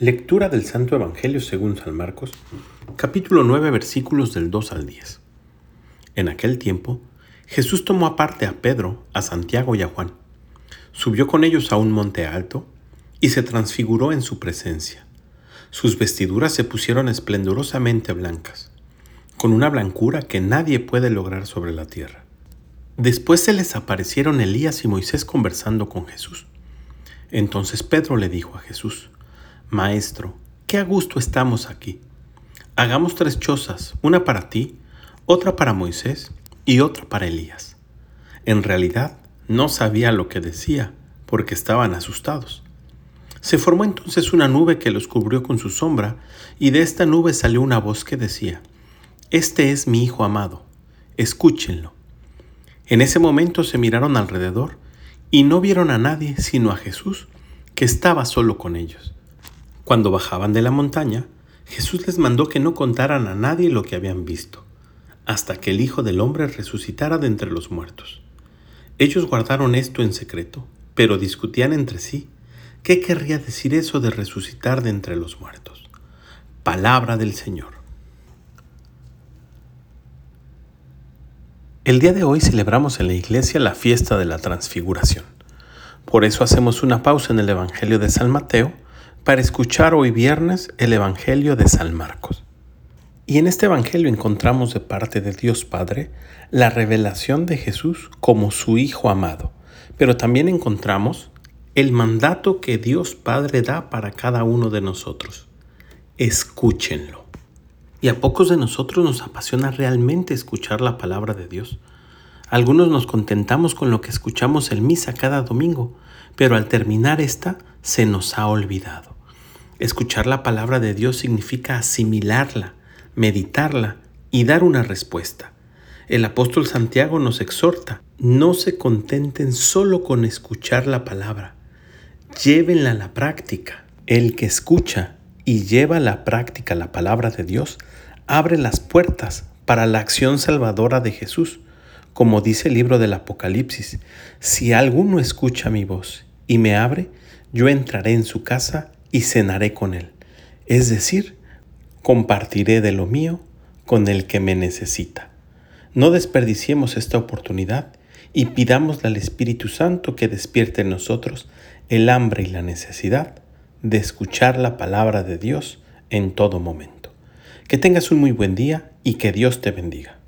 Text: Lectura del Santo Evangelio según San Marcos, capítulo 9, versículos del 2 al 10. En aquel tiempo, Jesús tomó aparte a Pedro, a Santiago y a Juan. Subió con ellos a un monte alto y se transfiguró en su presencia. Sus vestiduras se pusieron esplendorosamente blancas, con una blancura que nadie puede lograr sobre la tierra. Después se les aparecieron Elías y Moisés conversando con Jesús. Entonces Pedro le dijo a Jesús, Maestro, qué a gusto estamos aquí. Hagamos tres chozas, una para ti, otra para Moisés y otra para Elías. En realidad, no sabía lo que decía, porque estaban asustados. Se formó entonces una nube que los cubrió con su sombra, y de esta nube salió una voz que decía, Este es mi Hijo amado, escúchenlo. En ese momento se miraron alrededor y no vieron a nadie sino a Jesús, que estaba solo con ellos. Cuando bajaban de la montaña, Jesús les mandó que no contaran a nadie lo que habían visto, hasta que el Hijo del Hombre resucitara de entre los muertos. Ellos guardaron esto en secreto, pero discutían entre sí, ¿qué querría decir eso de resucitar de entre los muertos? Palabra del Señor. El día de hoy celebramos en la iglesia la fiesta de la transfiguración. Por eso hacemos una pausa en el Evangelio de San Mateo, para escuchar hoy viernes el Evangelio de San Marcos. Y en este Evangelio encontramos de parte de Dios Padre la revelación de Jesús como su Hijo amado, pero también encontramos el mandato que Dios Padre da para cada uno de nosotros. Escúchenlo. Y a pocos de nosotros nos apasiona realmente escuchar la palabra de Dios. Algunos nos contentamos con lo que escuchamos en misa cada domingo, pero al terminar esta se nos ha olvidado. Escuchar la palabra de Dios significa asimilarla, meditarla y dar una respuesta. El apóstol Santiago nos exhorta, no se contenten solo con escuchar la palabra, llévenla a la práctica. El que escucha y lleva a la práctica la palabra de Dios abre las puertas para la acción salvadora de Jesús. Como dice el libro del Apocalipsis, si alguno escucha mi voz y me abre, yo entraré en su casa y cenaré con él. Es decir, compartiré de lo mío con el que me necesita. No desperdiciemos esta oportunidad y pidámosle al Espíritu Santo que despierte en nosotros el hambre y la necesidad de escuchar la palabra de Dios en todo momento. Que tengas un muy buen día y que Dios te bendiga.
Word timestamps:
Lectura 0.00 0.48
del 0.48 0.64
Santo 0.64 0.96
Evangelio 0.96 1.42
según 1.42 1.76
San 1.76 1.94
Marcos, 1.94 2.32
capítulo 2.96 3.44
9, 3.44 3.70
versículos 3.70 4.32
del 4.32 4.50
2 4.50 4.72
al 4.72 4.86
10. 4.86 5.20
En 6.14 6.30
aquel 6.30 6.56
tiempo, 6.56 7.02
Jesús 7.46 7.84
tomó 7.84 8.06
aparte 8.06 8.46
a 8.46 8.62
Pedro, 8.62 9.04
a 9.12 9.20
Santiago 9.20 9.74
y 9.74 9.82
a 9.82 9.88
Juan. 9.88 10.12
Subió 10.92 11.26
con 11.26 11.44
ellos 11.44 11.70
a 11.70 11.76
un 11.76 11.92
monte 11.92 12.24
alto 12.24 12.66
y 13.20 13.28
se 13.28 13.42
transfiguró 13.42 14.10
en 14.10 14.22
su 14.22 14.38
presencia. 14.38 15.04
Sus 15.68 15.98
vestiduras 15.98 16.54
se 16.54 16.64
pusieron 16.64 17.10
esplendorosamente 17.10 18.14
blancas, 18.14 18.72
con 19.36 19.52
una 19.52 19.68
blancura 19.68 20.22
que 20.22 20.40
nadie 20.40 20.80
puede 20.80 21.10
lograr 21.10 21.46
sobre 21.46 21.72
la 21.72 21.84
tierra. 21.84 22.24
Después 22.96 23.40
se 23.40 23.52
les 23.52 23.76
aparecieron 23.76 24.40
Elías 24.40 24.82
y 24.82 24.88
Moisés 24.88 25.26
conversando 25.26 25.90
con 25.90 26.06
Jesús. 26.06 26.46
Entonces 27.30 27.82
Pedro 27.82 28.16
le 28.16 28.30
dijo 28.30 28.56
a 28.56 28.60
Jesús, 28.60 29.10
Maestro, 29.72 30.34
qué 30.66 30.78
a 30.78 30.82
gusto 30.82 31.20
estamos 31.20 31.70
aquí. 31.70 32.00
Hagamos 32.74 33.14
tres 33.14 33.38
chozas, 33.38 33.94
una 34.02 34.24
para 34.24 34.50
ti, 34.50 34.76
otra 35.26 35.54
para 35.54 35.72
Moisés 35.72 36.32
y 36.64 36.80
otra 36.80 37.08
para 37.08 37.28
Elías. 37.28 37.76
En 38.44 38.64
realidad, 38.64 39.18
no 39.46 39.68
sabía 39.68 40.10
lo 40.10 40.28
que 40.28 40.40
decía, 40.40 40.92
porque 41.24 41.54
estaban 41.54 41.94
asustados. 41.94 42.64
Se 43.40 43.58
formó 43.58 43.84
entonces 43.84 44.32
una 44.32 44.48
nube 44.48 44.78
que 44.78 44.90
los 44.90 45.06
cubrió 45.06 45.44
con 45.44 45.60
su 45.60 45.70
sombra, 45.70 46.16
y 46.58 46.70
de 46.70 46.82
esta 46.82 47.06
nube 47.06 47.32
salió 47.32 47.62
una 47.62 47.78
voz 47.78 48.04
que 48.04 48.16
decía, 48.16 48.62
Este 49.30 49.70
es 49.70 49.86
mi 49.86 50.02
Hijo 50.02 50.24
amado, 50.24 50.64
escúchenlo. 51.16 51.94
En 52.86 53.02
ese 53.02 53.20
momento 53.20 53.62
se 53.62 53.78
miraron 53.78 54.16
alrededor 54.16 54.78
y 55.30 55.44
no 55.44 55.60
vieron 55.60 55.92
a 55.92 55.98
nadie 55.98 56.34
sino 56.38 56.72
a 56.72 56.76
Jesús, 56.76 57.28
que 57.76 57.84
estaba 57.84 58.24
solo 58.24 58.58
con 58.58 58.74
ellos. 58.74 59.14
Cuando 59.90 60.12
bajaban 60.12 60.52
de 60.52 60.62
la 60.62 60.70
montaña, 60.70 61.26
Jesús 61.66 62.06
les 62.06 62.16
mandó 62.16 62.48
que 62.48 62.60
no 62.60 62.74
contaran 62.74 63.26
a 63.26 63.34
nadie 63.34 63.70
lo 63.70 63.82
que 63.82 63.96
habían 63.96 64.24
visto, 64.24 64.64
hasta 65.26 65.56
que 65.56 65.72
el 65.72 65.80
Hijo 65.80 66.04
del 66.04 66.20
Hombre 66.20 66.46
resucitara 66.46 67.18
de 67.18 67.26
entre 67.26 67.50
los 67.50 67.72
muertos. 67.72 68.22
Ellos 68.98 69.26
guardaron 69.26 69.74
esto 69.74 70.02
en 70.02 70.12
secreto, 70.12 70.64
pero 70.94 71.18
discutían 71.18 71.72
entre 71.72 71.98
sí, 71.98 72.28
¿qué 72.84 73.00
querría 73.00 73.40
decir 73.40 73.74
eso 73.74 73.98
de 73.98 74.10
resucitar 74.10 74.80
de 74.80 74.90
entre 74.90 75.16
los 75.16 75.40
muertos? 75.40 75.90
Palabra 76.62 77.16
del 77.16 77.34
Señor. 77.34 77.72
El 81.82 81.98
día 81.98 82.12
de 82.12 82.22
hoy 82.22 82.40
celebramos 82.40 83.00
en 83.00 83.08
la 83.08 83.14
iglesia 83.14 83.58
la 83.58 83.74
fiesta 83.74 84.18
de 84.18 84.26
la 84.26 84.38
transfiguración. 84.38 85.24
Por 86.04 86.24
eso 86.24 86.44
hacemos 86.44 86.84
una 86.84 87.02
pausa 87.02 87.32
en 87.32 87.40
el 87.40 87.48
Evangelio 87.48 87.98
de 87.98 88.08
San 88.08 88.30
Mateo, 88.30 88.72
para 89.24 89.40
escuchar 89.42 89.94
hoy 89.94 90.10
viernes 90.10 90.72
el 90.78 90.92
Evangelio 90.92 91.54
de 91.54 91.68
San 91.68 91.94
Marcos. 91.94 92.42
Y 93.26 93.38
en 93.38 93.46
este 93.46 93.66
Evangelio 93.66 94.08
encontramos 94.08 94.72
de 94.72 94.80
parte 94.80 95.20
de 95.20 95.32
Dios 95.32 95.64
Padre 95.64 96.10
la 96.50 96.70
revelación 96.70 97.44
de 97.44 97.58
Jesús 97.58 98.10
como 98.20 98.50
su 98.50 98.78
Hijo 98.78 99.10
amado, 99.10 99.52
pero 99.98 100.16
también 100.16 100.48
encontramos 100.48 101.30
el 101.74 101.92
mandato 101.92 102.60
que 102.60 102.78
Dios 102.78 103.14
Padre 103.14 103.62
da 103.62 103.90
para 103.90 104.10
cada 104.10 104.42
uno 104.42 104.70
de 104.70 104.80
nosotros. 104.80 105.48
Escúchenlo. 106.16 107.24
Y 108.00 108.08
a 108.08 108.20
pocos 108.20 108.48
de 108.48 108.56
nosotros 108.56 109.04
nos 109.04 109.20
apasiona 109.20 109.70
realmente 109.70 110.32
escuchar 110.32 110.80
la 110.80 110.96
palabra 110.96 111.34
de 111.34 111.46
Dios. 111.46 111.78
Algunos 112.48 112.88
nos 112.88 113.06
contentamos 113.06 113.74
con 113.74 113.90
lo 113.90 114.00
que 114.00 114.10
escuchamos 114.10 114.72
en 114.72 114.86
misa 114.86 115.12
cada 115.12 115.42
domingo, 115.42 115.94
pero 116.36 116.56
al 116.56 116.66
terminar 116.66 117.20
esta 117.20 117.58
se 117.82 118.06
nos 118.06 118.38
ha 118.38 118.46
olvidado. 118.46 119.09
Escuchar 119.80 120.26
la 120.26 120.42
palabra 120.42 120.78
de 120.78 120.92
Dios 120.92 121.16
significa 121.16 121.78
asimilarla, 121.78 122.74
meditarla 123.14 123.96
y 124.30 124.44
dar 124.44 124.62
una 124.62 124.82
respuesta. 124.82 125.52
El 126.06 126.22
apóstol 126.26 126.66
Santiago 126.66 127.18
nos 127.18 127.40
exhorta, 127.40 128.02
no 128.18 128.52
se 128.52 128.76
contenten 128.76 129.54
solo 129.54 130.02
con 130.02 130.26
escuchar 130.26 130.86
la 130.86 131.06
palabra, 131.06 131.54
llévenla 132.44 132.90
a 132.90 132.94
la 132.94 133.14
práctica. 133.14 133.86
El 134.06 134.36
que 134.36 134.44
escucha 134.44 135.16
y 135.46 135.62
lleva 135.64 135.96
a 135.96 136.00
la 136.00 136.26
práctica 136.26 136.74
la 136.74 136.92
palabra 136.92 137.30
de 137.30 137.44
Dios 137.44 137.78
abre 138.26 138.58
las 138.58 138.80
puertas 138.80 139.46
para 139.64 139.86
la 139.86 140.00
acción 140.00 140.38
salvadora 140.38 141.00
de 141.00 141.12
Jesús. 141.12 141.60
Como 142.12 142.42
dice 142.42 142.68
el 142.68 142.74
libro 142.74 142.98
del 142.98 143.14
Apocalipsis, 143.14 143.98
si 144.40 144.74
alguno 144.74 145.20
escucha 145.20 145.70
mi 145.70 145.86
voz 145.86 146.26
y 146.46 146.58
me 146.58 146.76
abre, 146.76 147.08
yo 147.54 147.66
entraré 147.68 148.12
en 148.12 148.24
su 148.24 148.42
casa 148.44 148.92
y 149.12 149.22
cenaré 149.22 149.74
con 149.74 149.94
él. 149.94 150.10
Es 150.66 150.88
decir, 150.88 151.36
compartiré 152.02 152.80
de 152.80 152.92
lo 152.92 153.06
mío 153.06 153.40
con 153.84 154.08
el 154.08 154.26
que 154.26 154.40
me 154.40 154.54
necesita. 154.54 155.30
No 155.94 156.10
desperdiciemos 156.10 156.96
esta 156.96 157.18
oportunidad 157.18 157.92
y 158.32 158.46
pidámosle 158.46 159.08
al 159.08 159.16
Espíritu 159.16 159.68
Santo 159.68 160.14
que 160.14 160.28
despierte 160.28 160.82
en 160.82 160.90
nosotros 160.90 161.48
el 161.88 162.08
hambre 162.08 162.44
y 162.44 162.46
la 162.46 162.62
necesidad 162.62 163.34
de 163.82 163.98
escuchar 163.98 164.58
la 164.58 164.76
palabra 164.76 165.24
de 165.24 165.38
Dios 165.38 165.80
en 166.10 166.30
todo 166.30 166.60
momento. 166.60 167.12
Que 167.66 167.78
tengas 167.78 168.10
un 168.12 168.18
muy 168.18 168.30
buen 168.30 168.54
día 168.54 168.92
y 169.02 169.14
que 169.14 169.32
Dios 169.32 169.60
te 169.60 169.72
bendiga. 169.72 170.19